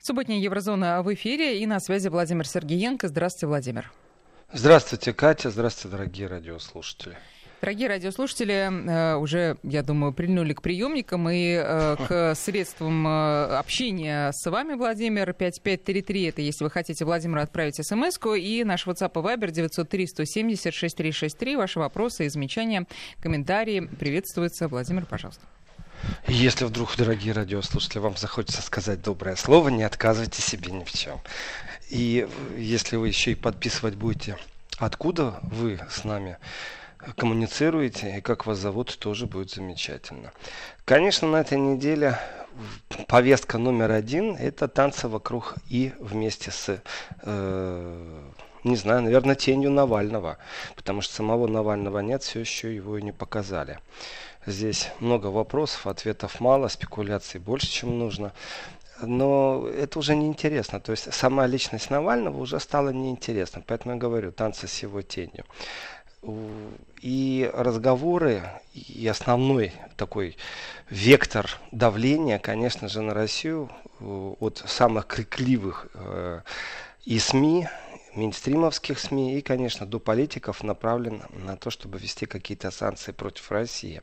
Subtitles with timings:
[0.00, 3.08] Субботняя Еврозона в эфире и на связи Владимир Сергеенко.
[3.08, 3.90] Здравствуйте, Владимир.
[4.52, 5.50] Здравствуйте, Катя.
[5.50, 7.16] Здравствуйте, дорогие радиослушатели.
[7.60, 14.30] Дорогие радиослушатели, э, уже, я думаю, прильнули к приемникам и э, к средствам э, общения
[14.32, 15.32] с вами, Владимир.
[15.32, 18.38] 5533, это если вы хотите Владимиру отправить смс -ку.
[18.38, 21.56] И наш WhatsApp и Viber 903-170-6363.
[21.56, 22.86] Ваши вопросы и замечания,
[23.20, 24.68] комментарии приветствуются.
[24.68, 25.44] Владимир, пожалуйста.
[26.26, 31.20] Если вдруг, дорогие радиослушатели, вам захочется сказать доброе слово, не отказывайте себе ни в чем.
[31.90, 34.36] И если вы еще и подписывать будете,
[34.78, 36.38] откуда вы с нами
[37.16, 40.32] коммуницируете и как вас зовут, тоже будет замечательно.
[40.84, 42.18] Конечно, на этой неделе
[43.06, 46.80] повестка номер один– это танцы вокруг и вместе с,
[47.22, 48.22] э,
[48.64, 50.38] не знаю, наверное, тенью Навального,
[50.74, 53.78] потому что самого Навального нет, все еще его и не показали.
[54.46, 58.32] Здесь много вопросов, ответов мало, спекуляций больше, чем нужно.
[59.00, 60.80] Но это уже неинтересно.
[60.80, 63.62] То есть сама личность Навального уже стала неинтересна.
[63.66, 65.44] Поэтому я говорю, танцы с его тенью.
[67.00, 68.42] И разговоры,
[68.74, 70.36] и основной такой
[70.90, 73.70] вектор давления, конечно же, на Россию
[74.00, 76.40] от самых крикливых э,
[77.04, 77.68] и СМИ,
[78.18, 84.02] мейнстримовских СМИ и, конечно, до политиков направлен на то, чтобы ввести какие-то санкции против России.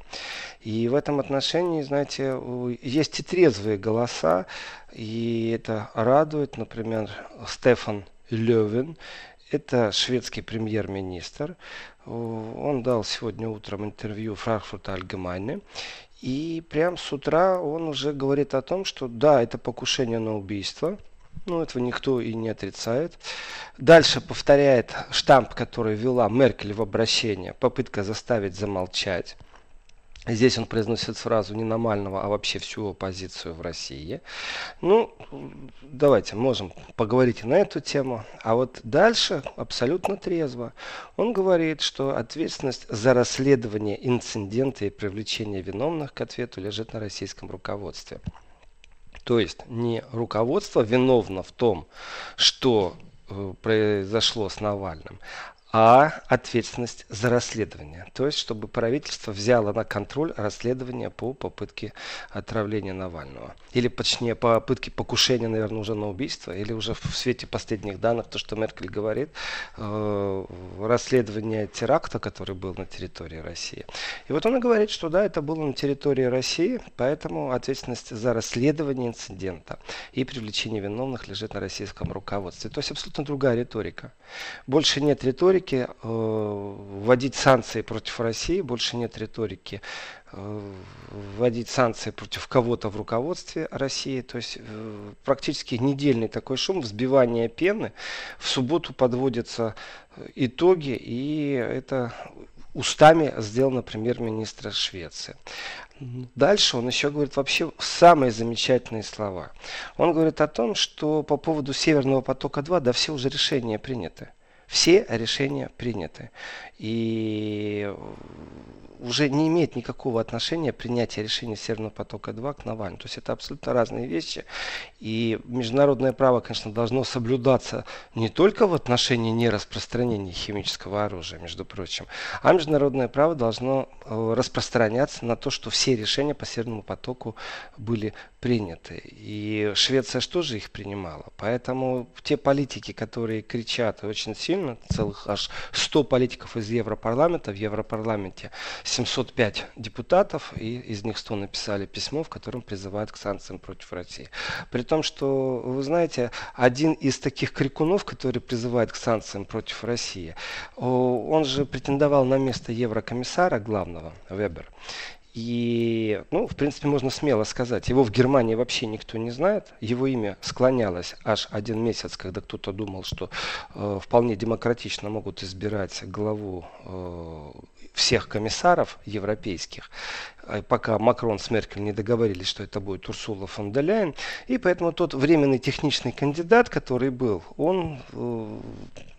[0.61, 2.39] И в этом отношении, знаете,
[2.81, 4.45] есть и трезвые голоса,
[4.93, 7.09] и это радует, например,
[7.47, 8.97] Стефан Левин,
[9.51, 11.55] это шведский премьер-министр.
[12.05, 15.59] Он дал сегодня утром интервью Франкфурта Альгемайне.
[16.21, 20.97] И прямо с утра он уже говорит о том, что да, это покушение на убийство–
[21.45, 23.13] ну, этого никто и не отрицает.
[23.77, 29.37] Дальше повторяет штамп, который вела Меркель в обращение, попытка заставить замолчать.
[30.27, 34.21] Здесь он произносит фразу не Намального, а вообще всю оппозицию в России.
[34.81, 35.13] Ну,
[35.83, 38.25] давайте, можем поговорить и на эту тему.
[38.41, 40.73] А вот дальше абсолютно трезво.
[41.15, 47.51] Он говорит, что ответственность за расследование инцидента и привлечение виновных к ответу лежит на российском
[47.51, 48.19] руководстве.
[49.25, 51.87] То есть не руководство виновно в том,
[52.37, 52.95] что
[53.27, 55.19] э, произошло с Навальным,
[55.77, 58.05] а ответственность за расследование.
[58.13, 61.91] То есть, чтобы правительство взяло на контроль расследование по попытке
[62.29, 63.53] отравления Навального.
[63.73, 66.55] Или, точнее, по попытке покушения, наверное, уже на убийство.
[66.55, 69.31] Или уже в свете последних данных, то, что Меркель говорит,
[69.75, 70.45] э,
[70.79, 73.85] расследование теракта, который был на территории России.
[74.29, 78.33] И вот он и говорит, что да, это было на территории России, поэтому ответственность за
[78.33, 79.79] расследование инцидента
[80.13, 82.69] и привлечение виновных лежит на российском руководстве.
[82.69, 84.13] То есть абсолютно другая риторика.
[84.67, 89.81] Больше нет риторики риторики э, вводить санкции против России, больше нет риторики
[90.31, 90.71] э,
[91.37, 94.21] вводить санкции против кого-то в руководстве России.
[94.21, 97.91] То есть э, практически недельный такой шум, взбивание пены.
[98.37, 99.75] В субботу подводятся
[100.35, 102.13] итоги, и это
[102.73, 105.35] устами сделано премьер-министра Швеции.
[106.35, 109.51] Дальше он еще говорит вообще самые замечательные слова.
[109.97, 114.29] Он говорит о том, что по поводу Северного потока-2, да все уже решения приняты.
[114.67, 116.31] Все решения приняты.
[116.77, 117.93] И
[119.05, 122.97] уже не имеет никакого отношения принятие решения Северного потока-2 к Навальному.
[122.97, 124.45] То есть это абсолютно разные вещи.
[124.99, 132.07] И международное право, конечно, должно соблюдаться не только в отношении нераспространения химического оружия, между прочим,
[132.41, 137.35] а международное право должно э, распространяться на то, что все решения по Северному потоку
[137.77, 139.01] были приняты.
[139.05, 141.25] И Швеция же их принимала?
[141.37, 148.51] Поэтому те политики, которые кричат очень сильно, целых аж 100 политиков из Европарламента, в Европарламенте
[148.95, 154.29] 705 депутатов, и из них 100 написали письмо, в котором призывают к санкциям против России.
[154.71, 160.35] При том, что, вы знаете, один из таких крикунов, который призывает к санкциям против России,
[160.77, 164.71] он же претендовал на место еврокомиссара главного, Вебер.
[165.35, 169.73] И, ну, в принципе, можно смело сказать, его в Германии вообще никто не знает.
[169.81, 173.29] Его имя склонялось аж один месяц, когда кто-то думал, что
[173.73, 177.51] э, вполне демократично могут избирать главу э,
[177.95, 179.89] всех комиссаров европейских,
[180.67, 184.15] пока Макрон с Меркель не договорились, что это будет Урсула фон де Ляйен.
[184.47, 188.59] И поэтому тот временный техничный кандидат, который был, он э,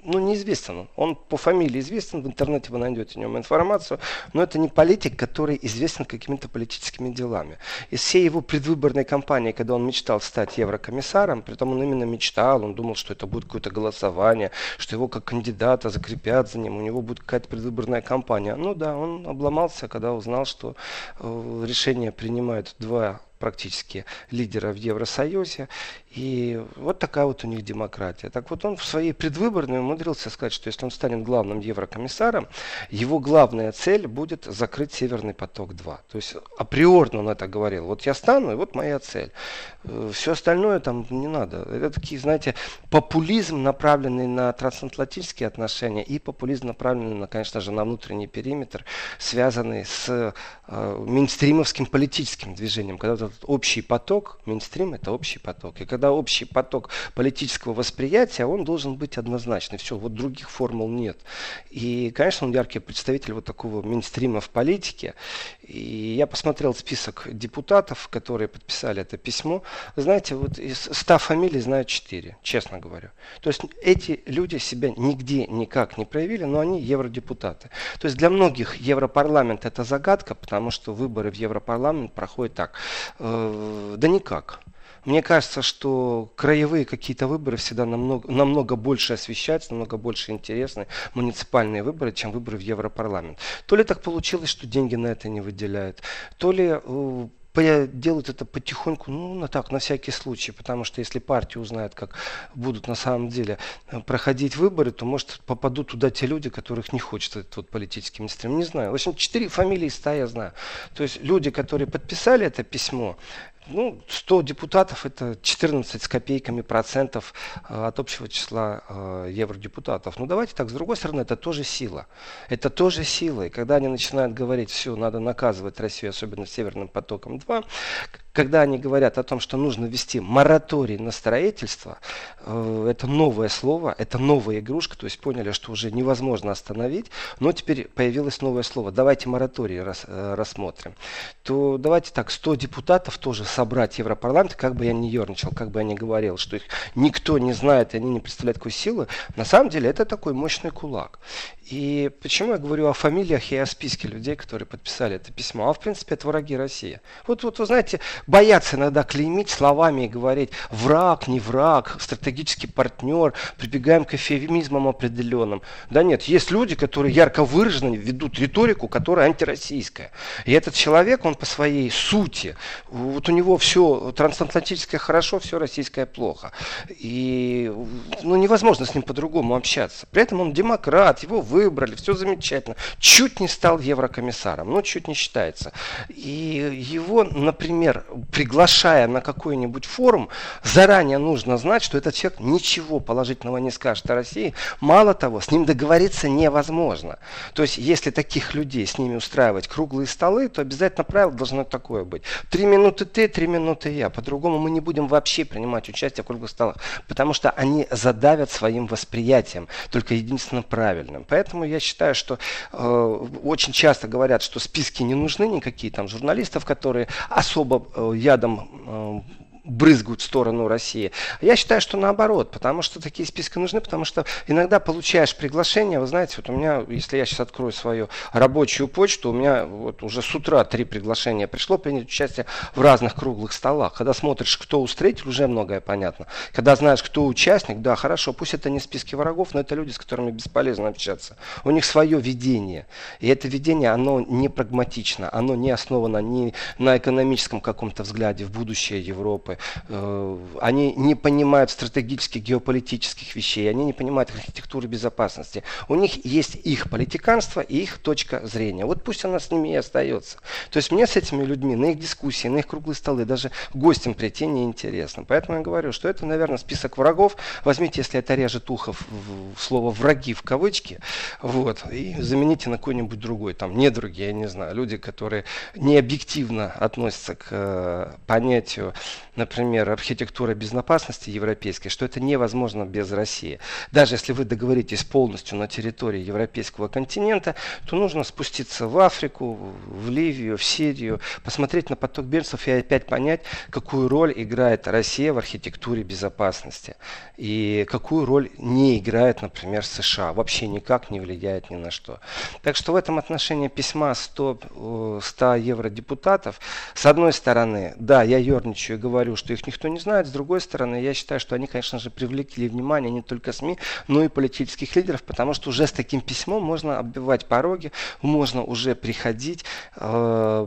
[0.06, 0.88] ну, неизвестен.
[0.96, 3.98] Он по фамилии известен, в интернете вы найдете о нем информацию,
[4.32, 7.58] но это не политик, который известен какими-то политическими делами.
[7.90, 12.64] Из всей его предвыборной кампании, когда он мечтал стать еврокомиссаром, при том он именно мечтал,
[12.64, 16.80] он думал, что это будет какое-то голосование, что его как кандидата закрепят за ним, у
[16.80, 18.54] него будет какая-то предвыборная кампания.
[18.54, 20.76] Ну да, он обломался, когда узнал, что
[21.18, 25.68] э, решение принимают два практически лидера в Евросоюзе.
[26.10, 28.30] И вот такая вот у них демократия.
[28.30, 32.48] Так вот он в своей предвыборной умудрился сказать, что если он станет главным еврокомиссаром,
[32.90, 35.84] его главная цель будет закрыть Северный поток-2.
[35.84, 37.86] То есть априорно он это говорил.
[37.86, 39.30] Вот я стану, и вот моя цель.
[39.86, 41.58] Э, Все остальное там не надо.
[41.70, 42.54] Это такие, знаете,
[42.90, 48.84] популизм, направленный на трансатлантические отношения и популизм, направленный, на, конечно же, на внутренний периметр,
[49.18, 50.32] связанный с э,
[51.06, 52.98] мейнстримовским политическим движением.
[52.98, 55.80] Когда этот общий поток, мейнстрим это общий поток.
[55.80, 59.78] И когда общий поток политического восприятия, он должен быть однозначный.
[59.78, 61.18] Все, вот других формул нет.
[61.70, 65.14] И, конечно, он яркий представитель вот такого мейнстрима в политике.
[65.62, 69.62] И я посмотрел список депутатов, которые подписали это письмо.
[69.96, 73.10] Знаете, вот из 100 фамилий знаю 4, честно говорю.
[73.40, 77.70] То есть эти люди себя нигде никак не проявили, но они евродепутаты.
[77.98, 82.72] То есть для многих Европарламент это загадка, потому что выборы в Европарламент проходят так.
[83.18, 84.60] Э, да никак.
[85.06, 91.84] Мне кажется, что краевые какие-то выборы всегда намного, намного больше освещаются, намного больше интересны муниципальные
[91.84, 93.38] выборы, чем выборы в Европарламент.
[93.66, 96.02] То ли так получилось, что деньги на это не выделяют,
[96.38, 97.28] то ли э,
[97.62, 102.16] делают это потихоньку, ну, на так, на всякий случай, потому что если партия узнает, как
[102.54, 103.58] будут на самом деле
[103.90, 108.22] э, проходить выборы, то, может, попадут туда те люди, которых не хочет этот вот политический
[108.22, 108.58] мейнстрим.
[108.58, 108.90] Не знаю.
[108.90, 110.52] В общем, четыре фамилии ста я знаю.
[110.94, 113.16] То есть люди, которые подписали это письмо,
[113.68, 117.34] ну, 100 депутатов это 14 с копейками процентов
[117.68, 120.18] э, от общего числа э, евродепутатов.
[120.18, 122.06] Ну давайте так, с другой стороны, это тоже сила.
[122.48, 123.46] Это тоже сила.
[123.46, 127.64] И когда они начинают говорить, все, надо наказывать Россию, особенно Северным потоком 2,
[128.36, 131.96] когда они говорят о том, что нужно ввести мораторий на строительство,
[132.40, 137.06] э, это новое слово, это новая игрушка, то есть поняли, что уже невозможно остановить,
[137.40, 138.92] но теперь появилось новое слово.
[138.92, 140.92] Давайте мораторий рас, э, рассмотрим.
[141.44, 145.80] То давайте так, 100 депутатов тоже собрать Европарламент, как бы я ни ерничал, как бы
[145.80, 149.06] я ни говорил, что их никто не знает, и они не представляют какой силы,
[149.36, 151.18] на самом деле это такой мощный кулак.
[151.70, 155.68] И почему я говорю о фамилиях и о списке людей, которые подписали это письмо?
[155.68, 157.00] А в принципе это враги России.
[157.26, 163.34] Вот, вот вы знаете, боятся иногда клеймить словами и говорить враг, не враг, стратегический партнер,
[163.58, 165.62] прибегаем к эфемизмам определенным.
[165.90, 170.12] Да нет, есть люди, которые ярко выраженно ведут риторику, которая антироссийская.
[170.44, 172.56] И этот человек, он по своей сути,
[172.88, 176.52] вот у него все трансатлантическое хорошо, все российское плохо.
[176.88, 177.72] И
[178.22, 180.06] ну, невозможно с ним по-другому общаться.
[180.10, 182.76] При этом он демократ, его вы выбрали, все замечательно.
[182.98, 185.72] Чуть не стал еврокомиссаром, ну чуть не считается.
[186.08, 190.28] И его, например, приглашая на какой-нибудь форум,
[190.62, 194.54] заранее нужно знать, что этот человек ничего положительного не скажет о России.
[194.80, 197.18] Мало того, с ним договориться невозможно.
[197.54, 202.04] То есть, если таких людей с ними устраивать круглые столы, то обязательно правило должно такое
[202.04, 202.22] быть.
[202.50, 204.10] Три минуты ты, три минуты я.
[204.10, 206.76] По-другому мы не будем вообще принимать участие в круглых столах,
[207.08, 211.24] потому что они задавят своим восприятием, только единственно правильным.
[211.28, 212.38] Поэтому я считаю, что
[212.72, 218.60] э, очень часто говорят, что списки не нужны никакие там журналистов, которые особо э, ядом
[218.86, 219.20] э,
[219.66, 221.12] брызгают в сторону России.
[221.40, 226.06] Я считаю, что наоборот, потому что такие списки нужны, потому что иногда получаешь приглашение, вы
[226.06, 230.22] знаете, вот у меня, если я сейчас открою свою рабочую почту, у меня вот уже
[230.22, 233.94] с утра три приглашения пришло принять участие в разных круглых столах.
[233.94, 236.26] Когда смотришь, кто устроитель, уже многое понятно.
[236.52, 239.98] Когда знаешь, кто участник, да, хорошо, пусть это не списки врагов, но это люди, с
[239.98, 241.36] которыми бесполезно общаться.
[241.64, 242.86] У них свое видение.
[243.20, 248.50] И это видение, оно не прагматично, оно не основано ни на экономическом каком-то взгляде в
[248.50, 249.55] будущее Европы,
[249.88, 255.62] Э, они не понимают стратегических геополитических вещей, они не понимают архитектуры безопасности.
[255.88, 258.84] У них есть их политиканство и их точка зрения.
[258.84, 260.38] Вот пусть она с ними и остается.
[260.70, 264.14] То есть мне с этими людьми на их дискуссии, на их круглые столы, даже гостям
[264.14, 265.24] прийти неинтересно.
[265.24, 267.36] Поэтому я говорю, что это, наверное, список врагов.
[267.64, 269.04] Возьмите, если это режет ухо, в,
[269.58, 271.00] слово «враги» в кавычки,
[271.42, 275.44] вот, и замените на какой-нибудь другой, там, недруги, я не знаю, люди, которые
[275.74, 278.94] не объективно относятся к э, понятию
[279.36, 283.58] например, архитектура безопасности европейской, что это невозможно без России.
[283.92, 287.54] Даже если вы договоритесь полностью на территории европейского континента,
[287.86, 293.06] то нужно спуститься в Африку, в Ливию, в Сирию, посмотреть на поток беженцев и опять
[293.06, 296.96] понять, какую роль играет Россия в архитектуре безопасности.
[297.36, 300.32] И какую роль не играет, например, США.
[300.32, 302.20] Вообще никак не влияет ни на что.
[302.62, 306.60] Так что в этом отношении письма 100, 100 евродепутатов,
[306.94, 310.26] с одной стороны, да, я ерничаю и говорю, что их никто не знает.
[310.26, 313.78] С другой стороны, я считаю, что они, конечно же, привлекли внимание не только СМИ,
[314.08, 318.94] но и политических лидеров, потому что уже с таким письмом можно оббивать пороги, можно уже
[318.94, 319.64] приходить
[319.96, 320.66] э,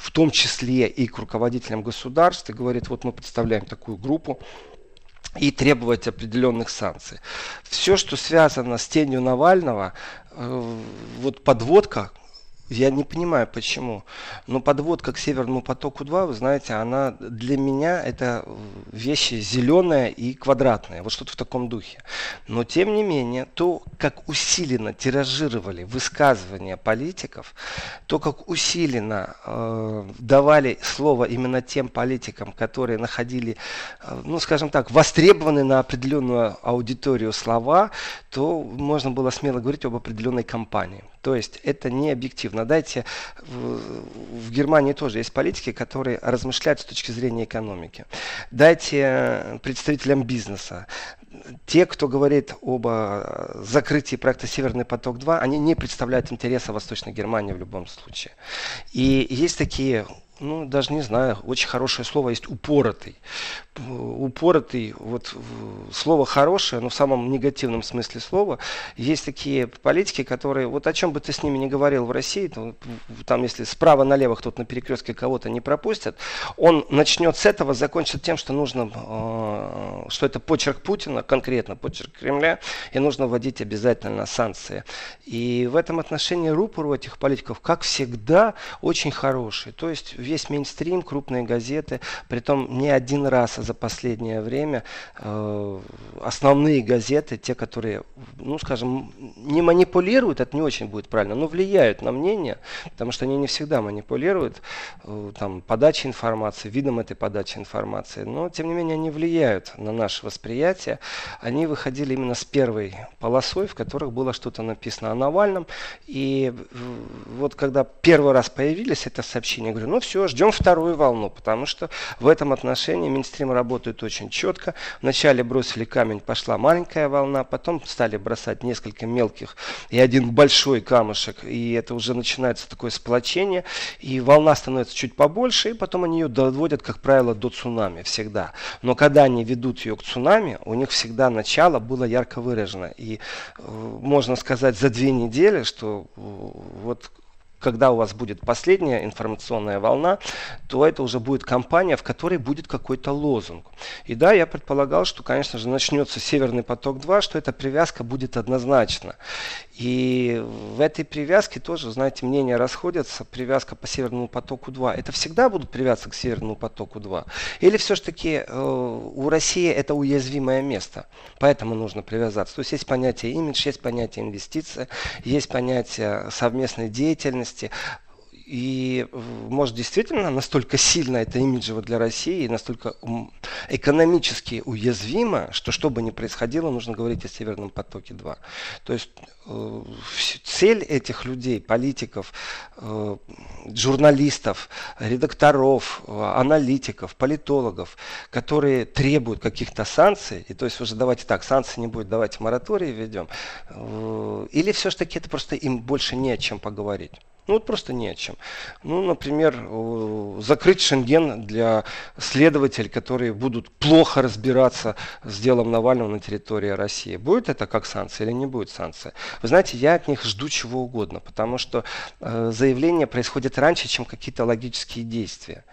[0.00, 4.40] в том числе и к руководителям государств, и говорит, вот мы представляем такую группу,
[5.36, 7.20] и требовать определенных санкций.
[7.62, 9.92] Все, что связано с тенью Навального,
[10.30, 10.76] э,
[11.20, 12.10] вот подводка
[12.68, 14.04] я не понимаю, почему.
[14.46, 18.44] Но подводка к Северному потоку-2, вы знаете, она для меня это
[18.92, 21.02] вещи зеленая и квадратная.
[21.02, 22.02] Вот что-то в таком духе.
[22.46, 27.54] Но тем не менее, то, как усиленно тиражировали высказывания политиков,
[28.06, 33.56] то, как усиленно э, давали слово именно тем политикам, которые находили,
[34.02, 37.90] э, ну, скажем так, востребованные на определенную аудиторию слова,
[38.30, 41.02] то можно было смело говорить об определенной кампании.
[41.22, 42.64] То есть это не объективно.
[42.64, 43.04] Дайте,
[43.40, 43.80] в,
[44.46, 48.04] в Германии тоже есть политики, которые размышляют с точки зрения экономики.
[48.50, 50.86] Дайте представителям бизнеса,
[51.66, 57.52] те, кто говорит об э, закрытии проекта «Северный поток-2», они не представляют интереса Восточной Германии
[57.52, 58.32] в любом случае.
[58.92, 60.06] И есть такие
[60.40, 63.16] ну, даже не знаю, очень хорошее слово есть упоротый.
[63.88, 65.34] Упоротый, вот
[65.92, 68.58] слово хорошее, но в самом негативном смысле слова.
[68.96, 72.48] Есть такие политики, которые, вот о чем бы ты с ними не говорил в России,
[72.48, 72.74] то,
[73.26, 76.16] там если справа налево кто-то на перекрестке кого-то не пропустит,
[76.56, 82.12] он начнет с этого, закончит тем, что нужно, э, что это почерк Путина, конкретно почерк
[82.18, 82.58] Кремля,
[82.92, 84.84] и нужно вводить обязательно санкции.
[85.24, 89.72] И в этом отношении рупор у этих политиков, как всегда, очень хороший.
[89.72, 94.84] То есть весь мейнстрим, крупные газеты, притом не один раз за последнее время
[95.18, 95.80] э,
[96.20, 98.02] основные газеты, те, которые,
[98.36, 103.24] ну, скажем, не манипулируют, это не очень будет правильно, но влияют на мнение, потому что
[103.24, 104.62] они не всегда манипулируют
[105.04, 109.92] э, там, подачей информации, видом этой подачи информации, но, тем не менее, они влияют на
[109.92, 110.98] наше восприятие.
[111.40, 115.66] Они выходили именно с первой полосой, в которых было что-то написано о Навальном,
[116.06, 116.76] и э,
[117.38, 121.30] вот когда первый раз появились это сообщение, я говорю, ну все, все, ждем вторую волну,
[121.30, 124.74] потому что в этом отношении Минстрим работает очень четко.
[125.00, 129.56] Вначале бросили камень, пошла маленькая волна, потом стали бросать несколько мелких
[129.90, 133.62] и один большой камушек, и это уже начинается такое сплочение,
[134.00, 138.52] и волна становится чуть побольше, и потом они ее доводят, как правило, до цунами всегда.
[138.82, 142.92] Но когда они ведут ее к цунами, у них всегда начало было ярко выражено.
[142.96, 143.20] И
[143.58, 143.62] э,
[144.02, 147.10] можно сказать за две недели, что э, вот
[147.58, 150.18] когда у вас будет последняя информационная волна,
[150.68, 153.66] то это уже будет кампания, в которой будет какой-то лозунг.
[154.06, 159.16] И да, я предполагал, что, конечно же, начнется Северный поток-2, что эта привязка будет однозначно.
[159.78, 163.24] И в этой привязке тоже, знаете, мнения расходятся.
[163.24, 164.92] Привязка по Северному потоку-2.
[164.94, 167.26] Это всегда будут привязаться к Северному потоку-2?
[167.60, 171.06] Или все-таки э, у России это уязвимое место?
[171.38, 172.56] Поэтому нужно привязаться.
[172.56, 174.88] То есть есть понятие имидж, есть понятие инвестиция,
[175.24, 177.47] есть понятие совместной деятельности.
[178.48, 182.94] И может действительно настолько сильно это имиджево для России настолько
[183.68, 188.38] экономически уязвимо, что что бы ни происходило, нужно говорить о Северном потоке-2.
[188.84, 189.10] То есть
[189.44, 189.82] э,
[190.44, 192.32] цель этих людей, политиков,
[192.78, 193.16] э,
[193.66, 197.98] журналистов, редакторов, э, аналитиков, политологов,
[198.30, 202.92] которые требуют каких-то санкций, и то есть уже давайте так, санкций не будет, давайте мораторий
[202.92, 203.28] введем,
[203.68, 207.12] э, или все-таки это просто им больше не о чем поговорить.
[207.48, 208.36] Ну вот просто не о чем.
[208.82, 209.56] Ну, например,
[210.42, 211.84] закрыть Шенген для
[212.18, 217.16] следователей, которые будут плохо разбираться с делом Навального на территории России.
[217.16, 219.14] Будет это как санкция или не будет санкция?
[219.40, 221.84] Вы знаете, я от них жду чего угодно, потому что
[222.20, 225.64] э, заявление происходит раньше, чем какие-то логические действия.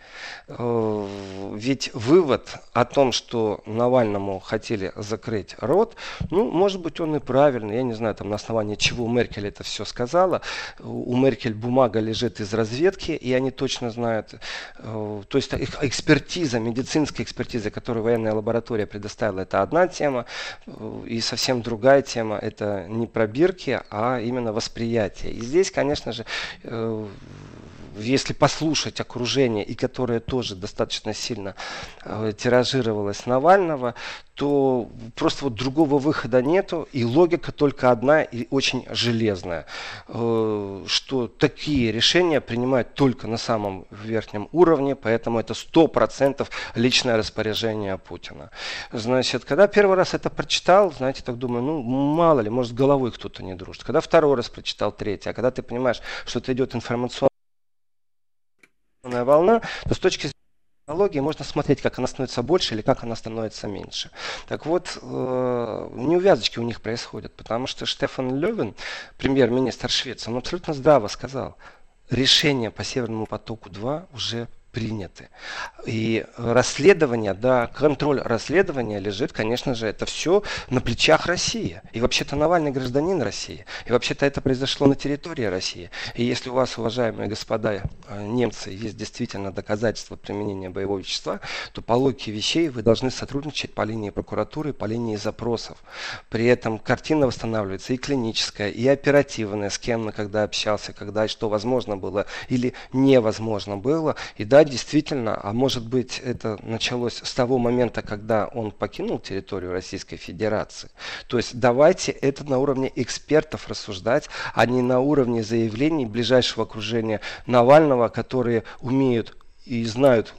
[0.48, 1.08] Э,
[1.56, 5.98] ведь вывод о том, что Навальному хотели закрыть рот,
[6.32, 7.76] ну, может быть, он и правильный.
[7.76, 10.42] Я не знаю, там на основании чего Меркель это все сказала.
[10.80, 14.36] У Меркель бумага лежит из разведки, и они точно знают.
[14.78, 20.26] Э, то есть экспертиза, медицинская экспертиза, которую военная лаборатория предоставила, это одна тема.
[20.68, 25.34] Э, и совсем другая тема, это не пробирки, а именно восприятие.
[25.34, 26.26] И здесь, конечно же,
[27.98, 31.56] если послушать окружение, и которое тоже достаточно сильно
[32.04, 33.96] э, тиражировалось Навального,
[34.36, 39.66] то просто вот другого выхода нету, и логика только одна и очень железная,
[40.10, 47.16] э, что такие решения принимают только на самом верхнем уровне, поэтому это сто процентов личное
[47.16, 48.52] распоряжение Путина.
[48.92, 53.42] Значит, когда первый раз это прочитал, знаете, так думаю, ну мало ли, может головой кто-то
[53.42, 53.84] не дружит.
[53.84, 57.30] Когда второй раз прочитал, третий, а когда ты понимаешь, что это идет информационная
[59.06, 60.34] волна, то с точки зрения
[60.86, 64.12] технологии можно смотреть, как она становится больше или как она становится меньше.
[64.48, 68.76] Так вот, э, неувязочки у них происходят, потому что Штефан Левин,
[69.18, 71.56] премьер-министр Швеции, он абсолютно здраво сказал,
[72.10, 75.30] решения по Северному потоку-2 уже приняты.
[75.86, 81.82] И расследование, да, контроль расследования лежит, конечно же, это все на плечах России.
[81.94, 83.66] И вообще-то Навальный гражданин России.
[83.86, 85.90] И вообще-то это произошло на территории России.
[86.16, 91.40] И если у вас, уважаемые господа э, немцы, есть действительно доказательства применения боевого вещества,
[91.72, 95.78] то по логике вещей вы должны сотрудничать по линии прокуратуры, по линии запросов.
[96.30, 101.48] При этом картина восстанавливается и клиническая, и оперативная, с кем, когда общался, когда и что
[101.48, 104.18] возможно было или невозможно было.
[104.36, 109.72] И да, действительно, а может быть это началось с того момента, когда он покинул территорию
[109.72, 110.90] Российской Федерации.
[111.28, 117.22] То есть давайте это на уровне экспертов рассуждать, а не на уровне заявлений ближайшего окружения
[117.46, 120.36] Навального, которые умеют и знают,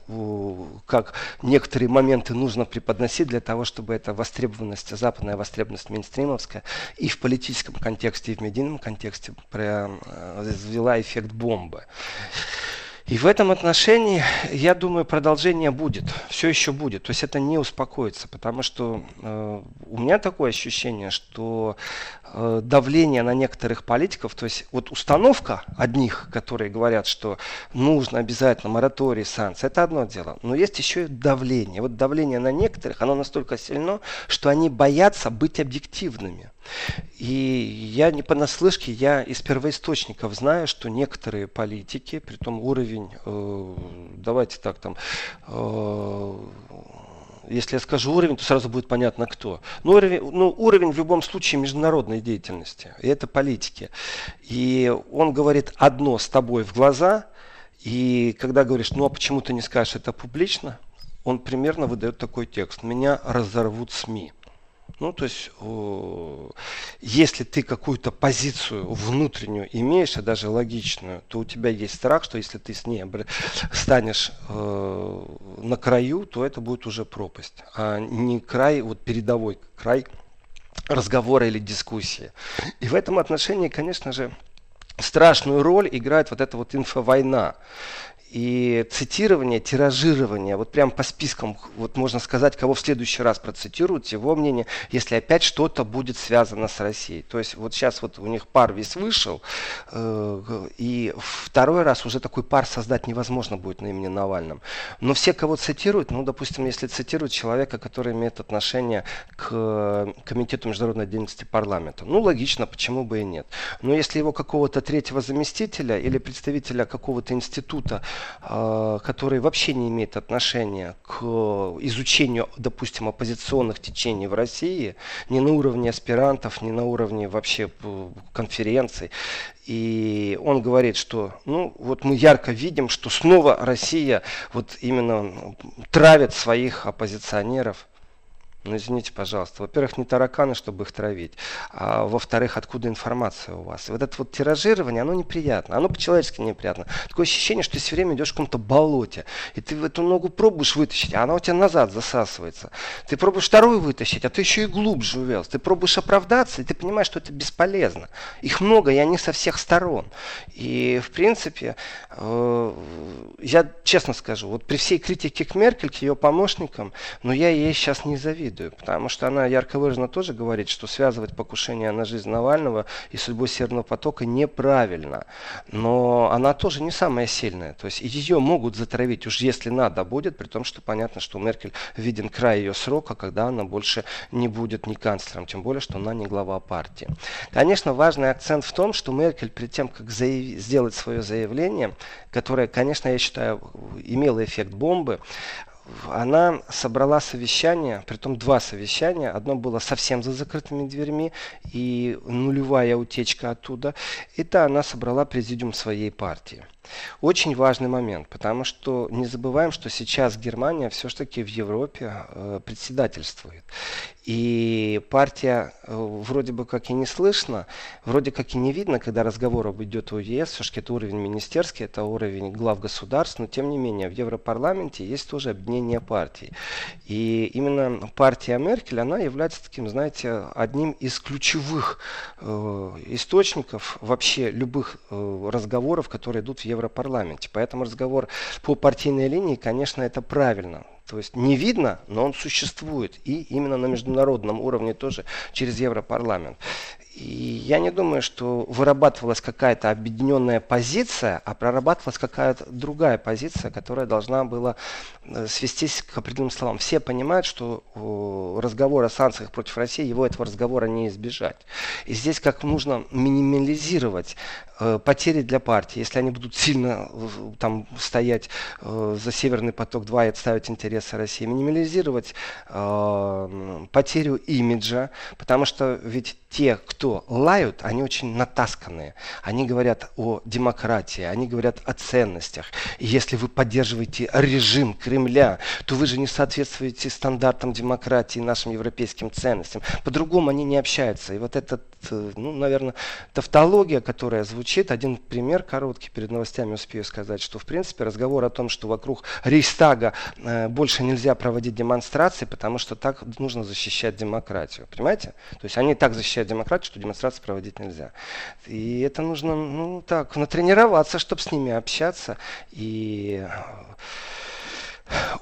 [0.86, 6.62] как некоторые моменты нужно преподносить для того, чтобы эта востребованность, западная востребованность мейнстримовская
[6.96, 11.86] и в политическом контексте, и в медийном контексте произвела эффект бомбы.
[13.08, 17.04] И в этом отношении, я думаю, продолжение будет, все еще будет.
[17.04, 21.76] То есть это не успокоится, потому что э, у меня такое ощущение, что
[22.24, 27.38] э, давление на некоторых политиков, то есть вот установка одних, которые говорят, что
[27.72, 30.38] нужно обязательно мораторий, санкции, это одно дело.
[30.42, 31.82] Но есть еще и давление.
[31.82, 36.50] Вот давление на некоторых, оно настолько сильно, что они боятся быть объективными.
[37.18, 37.34] И
[37.94, 43.74] я не понаслышке, я из первоисточников знаю, что некоторые политики, при том уровень, э,
[44.16, 44.96] давайте так там,
[45.48, 46.38] э,
[47.48, 49.60] если я скажу уровень, то сразу будет понятно кто.
[49.84, 52.94] Но ну, уровень, ну, уровень в любом случае международной деятельности.
[53.00, 53.90] И это политики.
[54.42, 57.26] И он говорит одно с тобой в глаза,
[57.82, 60.78] и когда говоришь, ну а почему ты не скажешь это публично,
[61.24, 62.82] он примерно выдает такой текст.
[62.82, 64.32] Меня разорвут СМИ.
[64.98, 65.50] Ну, то есть,
[67.02, 72.38] если ты какую-то позицию внутреннюю имеешь, а даже логичную, то у тебя есть страх, что
[72.38, 73.04] если ты с ней
[73.72, 75.26] станешь э,
[75.58, 80.06] на краю, то это будет уже пропасть, а не край, вот передовой край
[80.88, 82.32] разговора или дискуссии.
[82.80, 84.32] И в этом отношении, конечно же,
[84.98, 87.56] страшную роль играет вот эта вот инфовойна
[88.36, 94.08] и цитирование, тиражирование, вот прям по спискам, вот можно сказать, кого в следующий раз процитируют,
[94.08, 97.22] его мнение, если опять что-то будет связано с Россией.
[97.22, 99.40] То есть вот сейчас вот у них пар весь вышел,
[99.90, 104.60] э, и второй раз уже такой пар создать невозможно будет на имени Навальном.
[105.00, 111.06] Но все, кого цитируют, ну, допустим, если цитируют человека, который имеет отношение к Комитету международной
[111.06, 113.46] деятельности парламента, ну, логично, почему бы и нет.
[113.80, 118.02] Но если его какого-то третьего заместителя или представителя какого-то института
[118.40, 121.22] который вообще не имеет отношения к
[121.80, 124.94] изучению, допустим, оппозиционных течений в России,
[125.28, 129.10] ни на уровне аспирантов, ни на уровне вообще э, конференций.
[129.66, 135.56] И он говорит, что ну, вот мы ярко видим, что снова Россия вот именно
[135.90, 137.86] травит своих оппозиционеров.
[138.66, 139.62] Ну, извините, пожалуйста.
[139.62, 141.34] Во-первых, не тараканы, чтобы их травить.
[141.70, 143.88] А во-вторых, откуда информация у вас?
[143.88, 145.76] И вот это вот тиражирование, оно неприятно.
[145.76, 146.86] Оно по-человечески неприятно.
[147.08, 149.24] Такое ощущение, что ты все время идешь в каком-то болоте.
[149.54, 152.70] И ты эту ногу пробуешь вытащить, а она у тебя назад засасывается.
[153.06, 155.52] Ты пробуешь вторую вытащить, а ты еще и глубже увелся.
[155.52, 158.08] Ты пробуешь оправдаться, и ты понимаешь, что это бесполезно.
[158.42, 160.06] Их много, и они со всех сторон.
[160.54, 161.76] И, в принципе,
[162.10, 162.74] э,
[163.38, 167.72] я честно скажу, вот при всей критике к Меркель, к ее помощникам, но я ей
[167.72, 172.04] сейчас не завидую завидую, потому что она ярко выраженно тоже говорит, что связывать покушение на
[172.04, 175.24] жизнь Навального и судьбу Северного потока неправильно.
[175.72, 177.74] Но она тоже не самая сильная.
[177.74, 181.72] То есть ее могут затравить, уж если надо будет, при том, что понятно, что Меркель
[181.96, 186.14] виден край ее срока, когда она больше не будет ни канцлером, тем более, что она
[186.14, 187.08] не глава партии.
[187.52, 190.60] Конечно, важный акцент в том, что Меркель перед тем, как заяв...
[190.60, 191.94] сделать свое заявление,
[192.30, 193.60] которое, конечно, я считаю,
[194.04, 195.20] имело эффект бомбы,
[196.08, 199.30] она собрала совещание, притом два совещания.
[199.30, 201.32] Одно было совсем за закрытыми дверьми
[201.72, 203.94] и нулевая утечка оттуда.
[204.36, 206.64] Это она собрала президиум своей партии.
[207.20, 213.64] Очень важный момент, потому что не забываем, что сейчас Германия все-таки в Европе э, председательствует.
[214.26, 217.66] И партия э, вроде бы как и не слышно,
[218.04, 222.02] вроде как и не видно, когда разговор идет о ЕС, все-таки это уровень министерский, это
[222.02, 226.50] уровень глав государств, но тем не менее в Европарламенте есть тоже объединение партий.
[227.06, 232.00] И именно партия Меркель, она является таким, знаете, одним из ключевых
[232.40, 236.75] э, источников вообще любых э, разговоров, которые идут в Европарламенте.
[237.52, 238.28] Поэтому разговор
[238.62, 240.84] по партийной линии, конечно, это правильно.
[241.06, 243.20] То есть не видно, но он существует.
[243.24, 246.58] И именно на международном уровне тоже через Европарламент.
[247.16, 254.04] И я не думаю, что вырабатывалась какая-то объединенная позиция, а прорабатывалась какая-то другая позиция, которая
[254.04, 254.76] должна была
[255.24, 256.76] э, свестись к определенным словам.
[256.76, 257.82] Все понимают, что
[258.62, 261.56] разговор о санкциях против России, его этого разговора не избежать.
[262.04, 264.36] И здесь как нужно минимализировать
[264.78, 268.50] Э, потери для партии, если они будут сильно э, там стоять
[268.82, 272.34] за Северный поток-2 и отставить интересы России, минимализировать
[272.66, 279.14] потерю имиджа, потому что ведь те, кто лают, они очень натасканные.
[279.42, 282.66] Они говорят о демократии, они говорят о ценностях.
[282.98, 289.30] И если вы поддерживаете режим Кремля, то вы же не соответствуете стандартам демократии, нашим европейским
[289.30, 289.82] ценностям.
[290.04, 291.34] По-другому они не общаются.
[291.34, 292.94] И вот этот, ну, наверное,
[293.32, 294.90] тавтология, которая звучит.
[294.90, 299.24] Один пример короткий перед новостями успею сказать, что в принципе разговор о том, что вокруг
[299.44, 304.86] Рейхстага э, больше нельзя проводить демонстрации, потому что так нужно защищать демократию.
[304.90, 305.34] Понимаете?
[305.52, 308.12] То есть они так защищают демократию, что демонстрации проводить нельзя.
[308.66, 312.36] И это нужно, ну так, натренироваться, чтобы с ними общаться
[312.70, 313.46] и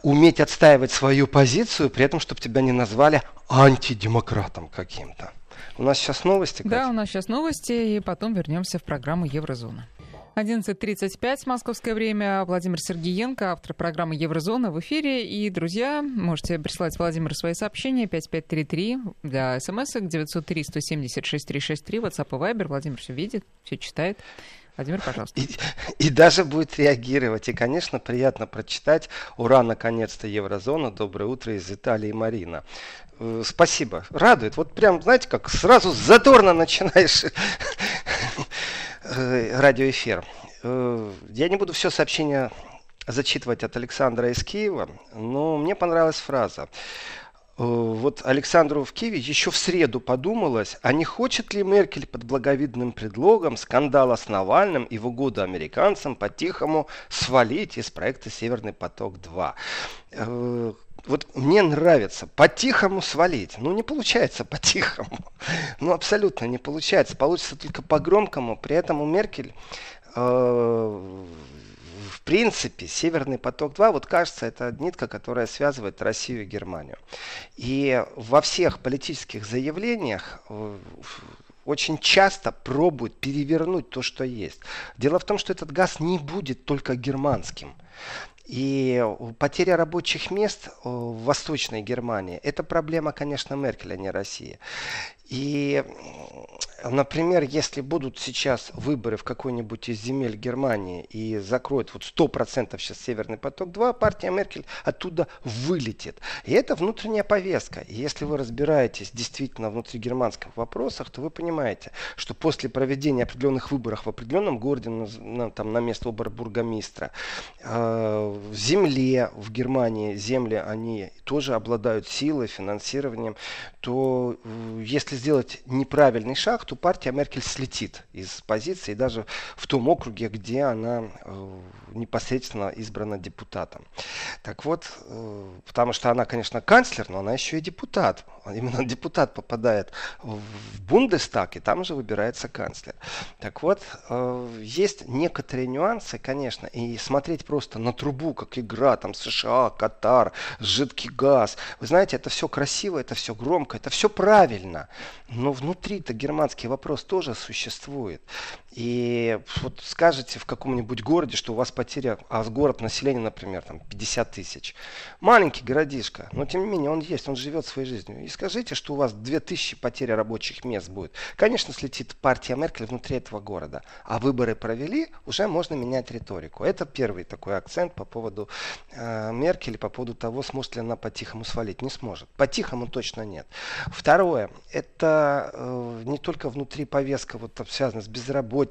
[0.02, 5.32] уметь отстаивать свою позицию, при этом, чтобы тебя не назвали антидемократом каким-то.
[5.76, 6.70] У нас сейчас новости, Катя?
[6.70, 9.88] Да, у нас сейчас новости, и потом вернемся в программу Еврозона.
[10.36, 12.44] 11.35 московское время.
[12.44, 15.24] Владимир Сергеенко, автор программы Еврозона в эфире.
[15.24, 22.34] И, друзья, можете присылать Владимиру свои сообщения 5533 для смс 903 176 363 WhatsApp и
[22.34, 22.66] Viber.
[22.66, 24.18] Владимир все видит, все читает.
[24.76, 25.40] Владимир, пожалуйста.
[25.40, 25.48] И,
[26.00, 27.48] и даже будет реагировать.
[27.48, 29.08] И, конечно, приятно прочитать.
[29.36, 30.90] Ура, наконец-то Еврозона.
[30.90, 32.64] Доброе утро из Италии, Марина.
[33.20, 34.04] Э, спасибо.
[34.10, 34.56] Радует.
[34.56, 37.24] Вот прям, знаете, как сразу задорно начинаешь
[39.04, 40.24] радиоэфир.
[40.62, 42.50] Э, я не буду все сообщение
[43.06, 46.68] зачитывать от Александра из Киева, но мне понравилась фраза.
[47.56, 52.90] Вот Александру в Киеве еще в среду подумалось, а не хочет ли Меркель под благовидным
[52.90, 59.54] предлогом скандала с Навальным и в угоду американцам по-тихому свалить из проекта «Северный поток-2»
[61.06, 63.56] вот мне нравится по-тихому свалить.
[63.58, 65.18] Ну, не получается по-тихому.
[65.80, 67.16] Ну, абсолютно не получается.
[67.16, 68.56] Получится только по-громкому.
[68.56, 69.52] При этом у Меркель
[70.14, 71.24] э,
[72.24, 76.98] принципе, Северный поток-2, вот кажется, это нитка, которая связывает Россию и Германию.
[77.56, 80.78] И во всех политических заявлениях э,
[81.64, 84.60] очень часто пробуют перевернуть то, что есть.
[84.96, 87.74] Дело в том, что этот газ не будет только германским.
[88.46, 89.02] И
[89.38, 94.58] потеря рабочих мест в Восточной Германии– это проблема, конечно, Меркеля, а не России.
[95.28, 95.82] И,
[96.84, 103.00] например, если будут сейчас выборы в какой-нибудь из земель Германии и закроют вот 100% сейчас
[103.00, 106.18] Северный поток-2, партия Меркель оттуда вылетит.
[106.44, 107.80] И это внутренняя повестка.
[107.80, 113.72] И если вы разбираетесь действительно внутри германских вопросах, то вы понимаете, что после проведения определенных
[113.72, 117.12] выборов в определенном городе, на, там, на место выбора бургомистра,
[117.62, 123.36] э, в земле в Германии, земли, они тоже обладают силой, финансированием,
[123.80, 129.88] то э, если сделать неправильный шаг, то партия Меркель слетит из позиции даже в том
[129.88, 131.60] округе, где она э,
[131.92, 133.86] непосредственно избрана депутатом.
[134.42, 138.24] Так вот, э, потому что она, конечно, канцлер, но она еще и депутат.
[138.46, 140.40] Именно депутат попадает в
[140.82, 142.94] Бундестаг, и там же выбирается канцлер.
[143.38, 143.80] Так вот,
[144.60, 151.10] есть некоторые нюансы, конечно, и смотреть просто на трубу, как игра, там США, Катар, жидкий
[151.10, 151.56] газ.
[151.80, 154.88] Вы знаете, это все красиво, это все громко, это все правильно,
[155.28, 158.22] но внутри-то германский вопрос тоже существует.
[158.74, 163.78] И вот скажете в каком-нибудь городе, что у вас потеря, а город населения, например, там
[163.78, 164.74] 50 тысяч.
[165.20, 168.24] Маленький городишко, но тем не менее он есть, он живет своей жизнью.
[168.24, 171.12] И скажите, что у вас 2000 потери рабочих мест будет.
[171.36, 173.82] Конечно, слетит партия Меркель внутри этого города.
[174.04, 176.64] А выборы провели, уже можно менять риторику.
[176.64, 178.48] Это первый такой акцент по поводу
[178.90, 181.80] э, Меркель, по поводу того, сможет ли она по-тихому свалить.
[181.80, 182.28] Не сможет.
[182.30, 183.46] По-тихому точно нет.
[183.86, 188.63] Второе, это э, не только внутри повестка, вот связана с безработицей,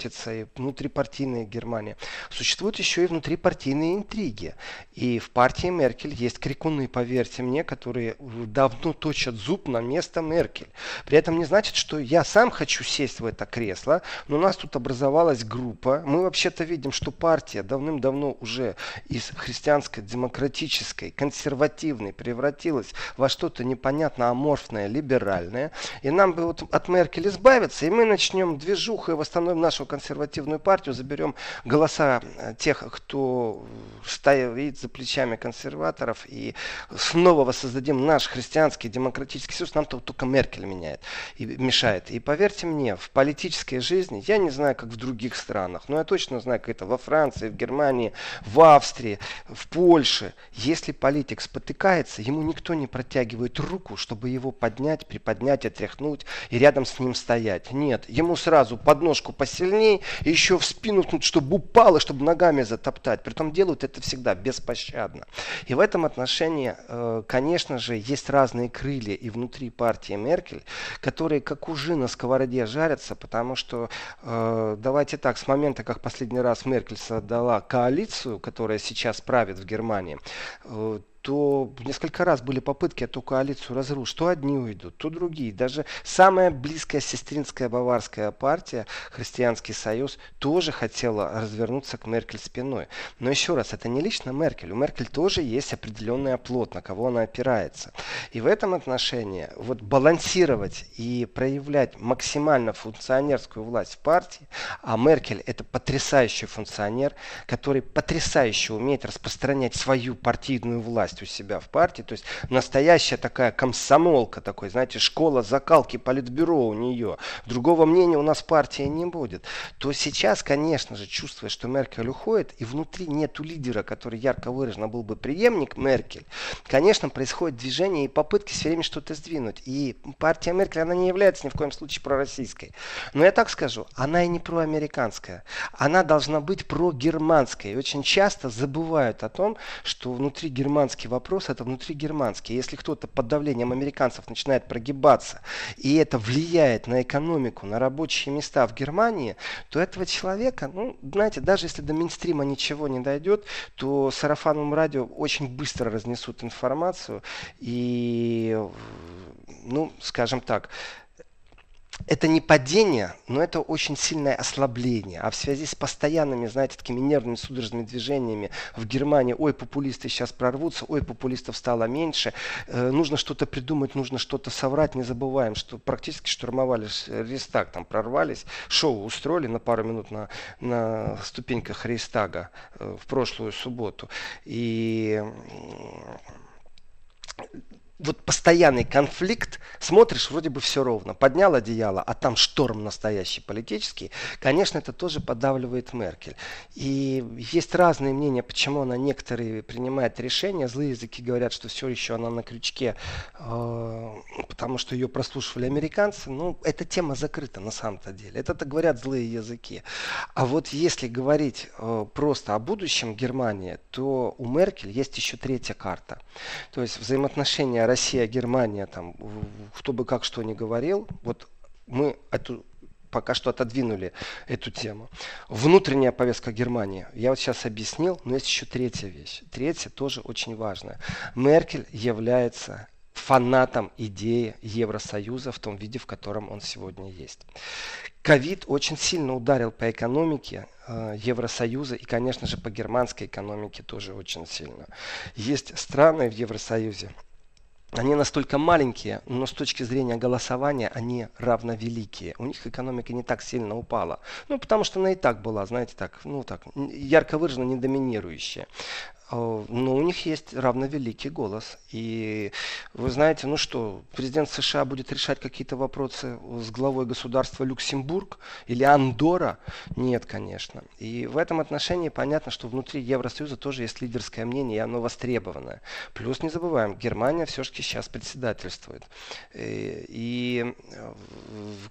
[0.56, 1.98] внутрипартийная Германия.
[2.30, 4.56] Существуют еще и внутрипартийные интриги.
[4.94, 10.70] И в партии Меркель есть крикуны, поверьте мне, которые давно точат зуб на место Меркель.
[11.06, 14.58] При этом не значит, что я сам хочу сесть в это кресло, но у нас
[14.58, 16.04] тут образовалась группа.
[16.06, 18.76] Мы вообще-то видим, что партия давным-давно уже
[19.08, 25.72] из христианско-демократической, консервативной превратилась во что-то непонятно аморфное, либеральное.
[26.02, 30.60] И нам бы вот от Меркель избавиться, и мы начнем движуху и восстановим нашу консервативную
[30.60, 33.66] партию, заберем голоса э, тех, кто
[34.06, 36.56] стоит за плечами консерваторов, и
[36.96, 39.76] снова воссоздадим наш христианский демократический союз.
[39.76, 41.02] Нам только Меркель меняет
[41.38, 42.12] и мешает.
[42.12, 46.04] И поверьте мне, в политической жизни, я не знаю, как в других странах, но я
[46.04, 48.14] точно знаю, как это во Франции, в Германии,
[48.46, 49.20] в Австрии,
[49.50, 50.34] в Польше.
[50.54, 56.86] Если политик спотыкается, ему никто не протягивает руку, чтобы его поднять, приподнять, отряхнуть и рядом
[56.86, 57.72] с ним стоять.
[57.72, 59.34] Нет, ему сразу подножку
[59.74, 63.24] посильнее, и еще в спину, чтобы упал, и чтобы ногами затоптать.
[63.24, 65.26] Притом делают это всегда беспощадно.
[65.68, 70.64] И в этом отношении, э, конечно же, есть разные крылья и внутри партии Меркель,
[71.02, 73.90] которые как ужи на сковороде жарятся, потому что,
[74.22, 79.66] э, давайте так, с момента, как последний раз Меркель создала коалицию, которая сейчас правит в
[79.66, 80.18] Германии,
[80.66, 84.18] э, то несколько раз были попытки эту коалицию разрушить.
[84.18, 85.54] То одни уйдут, то другие.
[85.54, 92.88] Даже самая близкая сестринская баварская партия, Христианский союз, тоже хотела развернуться к Меркель спиной.
[93.20, 94.74] Но еще раз, это не лично Меркель.
[94.74, 97.94] У Меркель тоже есть определенный оплот, на кого она опирается.
[98.34, 104.46] И в этом отношении вот балансировать и проявлять максимально функционерскую власть в партии,
[104.82, 107.14] а Меркель это потрясающий функционер,
[107.48, 112.02] который потрясающе умеет распространять свою партийную власть власть у себя в партии.
[112.02, 117.18] То есть настоящая такая комсомолка, такой, знаете, школа закалки политбюро у нее.
[117.46, 119.46] Другого мнения у нас партии не будет.
[119.78, 124.88] То сейчас, конечно же, чувствуя, что Меркель уходит, и внутри нету лидера, который ярко выраженно
[124.88, 126.26] был бы преемник Меркель,
[126.68, 129.62] конечно, происходит движение и попытки все время что-то сдвинуть.
[129.66, 132.72] И партия Меркель, она не является ни в коем случае пророссийской.
[133.14, 135.44] Но я так скажу, она и не проамериканская.
[135.74, 137.74] Она должна быть прогерманская.
[137.74, 142.56] И очень часто забывают о том, что внутри германской германский вопрос, это внутригерманский.
[142.56, 145.42] Если кто-то под давлением американцев начинает прогибаться,
[145.78, 149.36] и это влияет на экономику, на рабочие места в Германии,
[149.70, 155.06] то этого человека, ну, знаете, даже если до мейнстрима ничего не дойдет, то сарафанным радио
[155.06, 157.22] очень быстро разнесут информацию
[157.60, 158.58] и,
[159.66, 160.70] ну, скажем так,
[162.08, 165.20] это не падение, но это очень сильное ослабление.
[165.20, 170.32] А в связи с постоянными, знаете, такими нервными судорожными движениями в Германии, ой, популисты сейчас
[170.34, 172.34] прорвутся, ой, популистов стало меньше,
[172.68, 174.96] э, нужно что-то придумать, нужно что-то соврать.
[174.96, 180.30] Не забываем, что практически штурмовали Рейстаг, там прорвались, шоу устроили на пару минут на,
[180.60, 184.10] на ступеньках Рейстага э, в прошлую субботу.
[184.46, 185.24] И
[188.04, 194.12] вот постоянный конфликт, смотришь, вроде бы все ровно, поднял одеяло, а там шторм настоящий политический,
[194.40, 196.36] конечно, это тоже подавливает Меркель.
[196.76, 200.68] И есть разные мнения, почему она некоторые принимает решения.
[200.68, 202.96] Злые языки говорят, что все еще она на крючке,
[203.40, 204.16] э,
[204.48, 206.30] потому что ее прослушивали американцы.
[206.30, 208.40] Ну, эта тема закрыта на самом-то деле.
[208.40, 209.84] Это-то говорят злые языки.
[210.34, 215.74] А вот если говорить э, просто о будущем Германии, то у Меркель есть еще третья
[215.74, 216.20] карта.
[216.72, 219.14] То есть взаимоотношения Россия, Германия, там,
[219.78, 221.48] кто бы как что ни говорил, вот
[221.86, 222.66] мы эту
[223.12, 224.14] пока что отодвинули
[224.48, 225.10] эту тему.
[225.48, 227.06] Внутренняя повестка Германии.
[227.14, 229.44] Я вот сейчас объяснил, но есть еще третья вещь.
[229.52, 230.98] Третья тоже очень важная.
[231.36, 237.42] Меркель является фанатом идеи Евросоюза в том виде, в котором он сегодня есть.
[238.24, 244.16] Ковид очень сильно ударил по экономике э, Евросоюза и, конечно же, по германской экономике тоже
[244.16, 244.88] очень сильно.
[245.36, 247.12] Есть страны в Евросоюзе,
[247.96, 252.36] они настолько маленькие, но с точки зрения голосования они равновеликие.
[252.38, 254.20] У них экономика не так сильно упала.
[254.50, 258.68] Ну, потому что она и так была, знаете, так, ну так, ярко выраженно не доминирующая.
[259.34, 261.78] Но у них есть равновеликий голос.
[261.92, 262.52] И
[262.94, 268.84] вы знаете, ну что, президент США будет решать какие-то вопросы с главой государства Люксембург или
[268.84, 269.58] Андора?
[269.96, 270.84] Нет, конечно.
[271.00, 275.82] И в этом отношении понятно, что внутри Евросоюза тоже есть лидерское мнение, и оно востребованное.
[276.14, 279.04] Плюс не забываем, Германия все-таки сейчас председательствует.
[279.54, 280.76] Э, и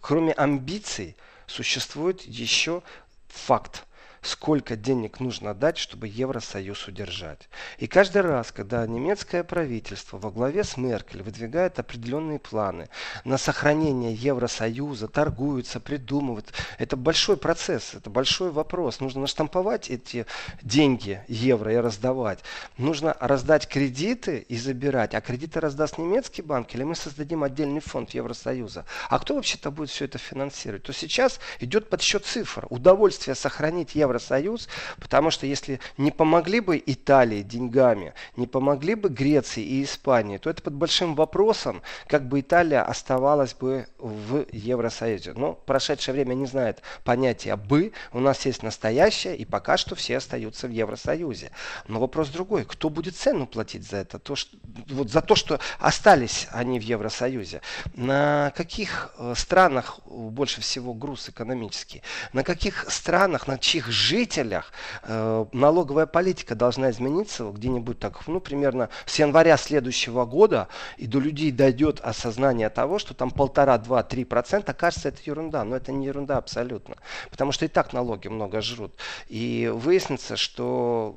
[0.00, 2.82] кроме амбиций существует еще
[3.28, 3.84] факт–
[4.22, 7.48] сколько денег нужно дать, чтобы Евросоюз удержать.
[7.78, 12.88] И каждый раз, когда немецкое правительство во главе с Меркель выдвигает определенные планы
[13.24, 19.00] на сохранение Евросоюза, торгуются, придумывают, это большой процесс, это большой вопрос.
[19.00, 20.26] Нужно наштамповать эти
[20.62, 22.38] деньги, евро, и раздавать.
[22.78, 25.14] Нужно раздать кредиты и забирать.
[25.14, 28.84] А кредиты раздаст немецкий банк или мы создадим отдельный фонд Евросоюза.
[29.08, 30.84] А кто вообще-то будет все это финансировать?
[30.84, 32.66] То сейчас идет подсчет цифр.
[32.70, 34.68] Удовольствие сохранить евро Евросоюз,
[35.00, 40.50] потому что если не помогли бы Италии деньгами, не помогли бы Греции и Испании, то
[40.50, 45.32] это под большим вопросом, как бы Италия оставалась бы в Евросоюзе.
[45.34, 50.18] Но прошедшее время не знает понятия «бы», у нас есть настоящее, и пока что все
[50.18, 51.50] остаются в Евросоюзе.
[51.88, 54.56] Но вопрос другой, кто будет цену платить за это, то, что,
[54.90, 57.62] вот за то, что остались они в Евросоюзе?
[57.94, 62.02] На каких э, странах больше всего груз экономический?
[62.32, 64.72] На каких странах, на чьих жителях
[65.04, 71.20] э, налоговая политика должна измениться где-нибудь так, ну, примерно с января следующего года, и до
[71.20, 75.64] людей дойдет осознание того, что там полтора, два, три процента, кажется, это ерунда.
[75.64, 76.96] Но это не ерунда абсолютно.
[77.30, 78.92] Потому что и так налоги много жрут.
[79.28, 81.14] И выяснится, что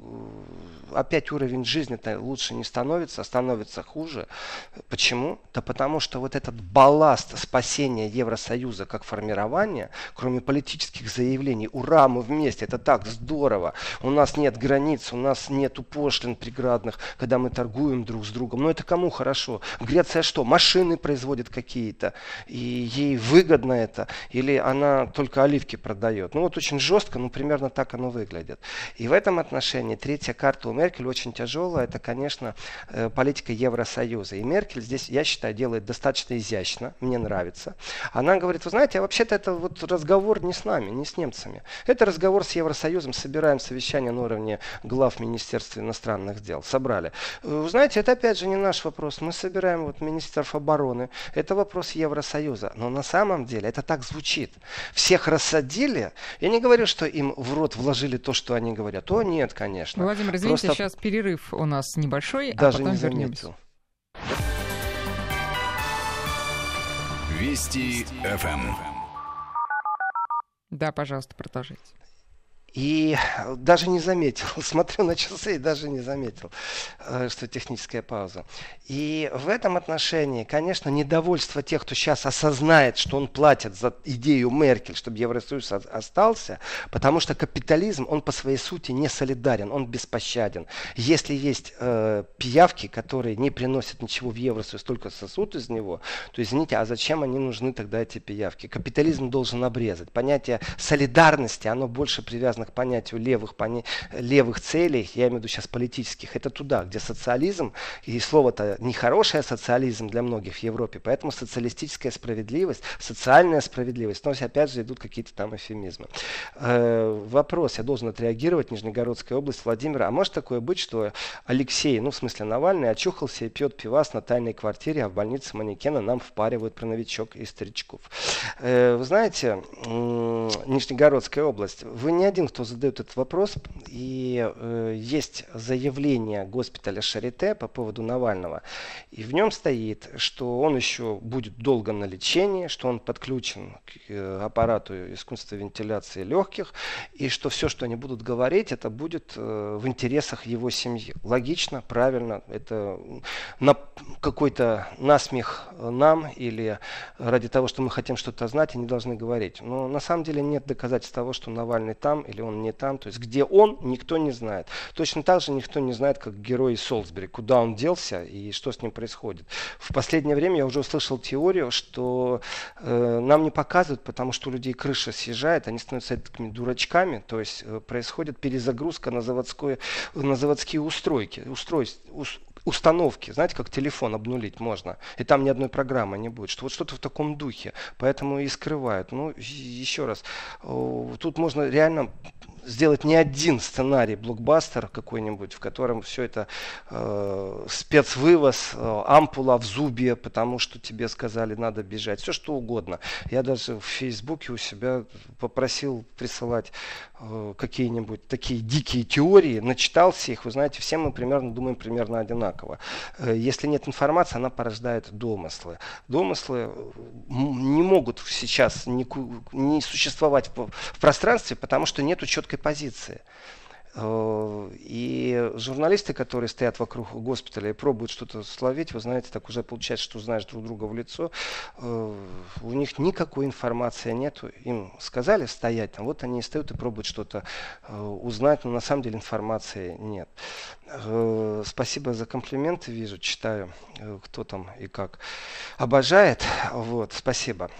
[0.91, 4.27] э, опять уровень жизни-то лучше не становится, а становится хуже.
[4.89, 5.39] Почему?
[5.53, 12.21] Да потому что вот этот балласт спасения Евросоюза как формирования, кроме политических заявлений, ура, мы
[12.21, 17.49] вместе, это так здорово, у нас нет границ, у нас нет пошлин преградных, когда мы
[17.49, 18.63] торгуем друг с другом.
[18.63, 19.61] Но это кому хорошо?
[19.79, 22.13] Греция что, машины производит какие-то,
[22.47, 26.33] и ей выгодно это, или она только оливки продает?
[26.33, 28.59] Ну вот очень жестко, ну примерно так оно выглядит.
[28.97, 32.55] И в этом отношении третья карта у Меркель очень тяжелая, это, конечно,
[32.89, 34.35] э, политика Евросоюза.
[34.35, 37.75] И Меркель здесь, я считаю, делает достаточно изящно, мне нравится.
[38.11, 41.63] Она говорит, вы знаете, а вообще-то это вот разговор не с нами, не с немцами.
[41.85, 46.63] Это разговор с Евросоюзом, собираем совещание на уровне глав Министерства иностранных дел.
[46.63, 47.11] Собрали.
[47.43, 49.21] Вы знаете, это опять же не наш вопрос.
[49.21, 51.09] Мы собираем вот министров обороны.
[51.33, 52.73] Это вопрос Евросоюза.
[52.75, 54.53] Но на самом деле это так звучит.
[54.93, 56.11] Всех рассадили.
[56.39, 59.05] Я не говорю, что им в рот вложили то, что они говорят.
[59.05, 60.03] То нет, конечно.
[60.03, 60.83] Владимир, извините, Просто...
[60.83, 63.55] сейчас перерыв у нас небольшой, а Даже а потом не заметил.
[67.39, 68.73] Вести ФМ.
[70.69, 71.83] Да, пожалуйста, продолжайте.
[72.75, 73.17] И
[73.55, 76.51] даже не заметил, смотрю на часы и даже не заметил,
[76.99, 78.45] э, что техническая пауза.
[78.87, 84.49] И в этом отношении, конечно, недовольство тех, кто сейчас осознает, что он платит за идею
[84.51, 86.59] Меркель, чтобы Евросоюз остался,
[86.91, 90.67] потому что капитализм, он по своей сути не солидарен, он беспощаден.
[90.97, 96.01] Если есть э, пиявки, которые не приносят ничего в Евросоюз, только сосут из него,
[96.33, 98.67] то извините, а зачем они нужны тогда, эти пиявки?
[98.67, 100.11] Капитализм должен обрезать.
[100.11, 103.83] Понятие солидарности, оно больше привязано к понятию левых, поня...
[104.11, 107.73] левых целей, я имею в виду сейчас политических, это туда, где социализм,
[108.03, 114.71] и слово-то нехорошее социализм для многих в Европе, поэтому социалистическая справедливость, социальная справедливость, но опять
[114.71, 116.07] же идут какие-то там эфемизмы.
[116.55, 121.11] Э, вопрос, я должен отреагировать, Нижегородская область, Владимир, а может такое быть, что
[121.45, 125.55] Алексей, ну в смысле Навальный, очухался и пьет пивас на тайной квартире, а в больнице
[125.57, 128.01] манекена нам впаривают про новичок и старичков.
[128.59, 133.55] Э, вы знаете, Нижегородская область, вы не один, кто задает этот вопрос.
[133.87, 138.61] И э, есть заявление госпиталя Шарите по поводу Навального.
[139.11, 144.09] И в нем стоит, что он еще будет долго на лечении, что он подключен к
[144.09, 146.73] э, аппарату искусственной вентиляции легких,
[147.11, 151.13] и что все, что они будут говорить, это будет э, в интересах его семьи.
[151.23, 152.41] Логично, правильно.
[152.47, 152.97] Это
[153.59, 153.75] на
[154.21, 156.79] какой-то насмех нам или
[157.17, 159.59] ради того, что мы хотим что-то знать, они должны говорить.
[159.61, 162.97] Но на самом деле нет доказательств того, что Навальный там или он не там.
[162.97, 164.67] То есть где он, никто не знает.
[164.93, 168.71] Точно так же никто не знает, как герой из Солсбери, куда он делся и что
[168.71, 169.45] с ним происходит.
[169.79, 172.41] В последнее время я уже услышал теорию, что
[172.79, 177.39] э, нам не показывают, потому что у людей крыша съезжает, они становятся такими дурачками, то
[177.39, 179.79] есть э, происходит перезагрузка на, заводское,
[180.13, 182.01] на заводские устройки, устройств,
[182.65, 186.73] установки, знаете, как телефон обнулить можно, и там ни одной программы не будет, что вот
[186.73, 189.11] что-то в таком духе, поэтому и скрывают.
[189.11, 190.23] Ну, еще раз,
[190.61, 192.11] тут можно реально
[192.65, 196.47] сделать не один сценарий, блокбастер какой-нибудь, в котором все это
[196.89, 202.99] э, спецвывоз, э, ампула в зубе, потому что тебе сказали, надо бежать, все что угодно.
[203.31, 205.03] Я даже в Фейсбуке у себя
[205.39, 206.71] попросил присылать
[207.19, 212.79] э, какие-нибудь такие дикие теории, начитался их, вы знаете, все мы примерно думаем примерно одинаково.
[213.19, 215.77] Э, если нет информации, она порождает домыслы.
[216.07, 216.71] Домыслы
[217.27, 219.07] не могут сейчас не,
[219.51, 223.21] не существовать в, в пространстве, потому что нет четкой четкой позиции.
[223.97, 229.63] Э, и журналисты, которые стоят вокруг госпиталя и пробуют что-то словить, вы знаете, так уже
[229.63, 231.31] получается, что знаешь друг друга в лицо,
[231.77, 232.13] э,
[232.61, 234.43] у них никакой информации нет.
[234.65, 237.43] Им сказали стоять, там, вот они и стоят и пробуют что-то
[237.87, 240.27] э, узнать, но на самом деле информации нет.
[241.65, 243.71] Спасибо за комплименты, вижу, читаю,
[244.23, 245.17] кто там и как.
[245.77, 247.71] Обожает, вот, спасибо.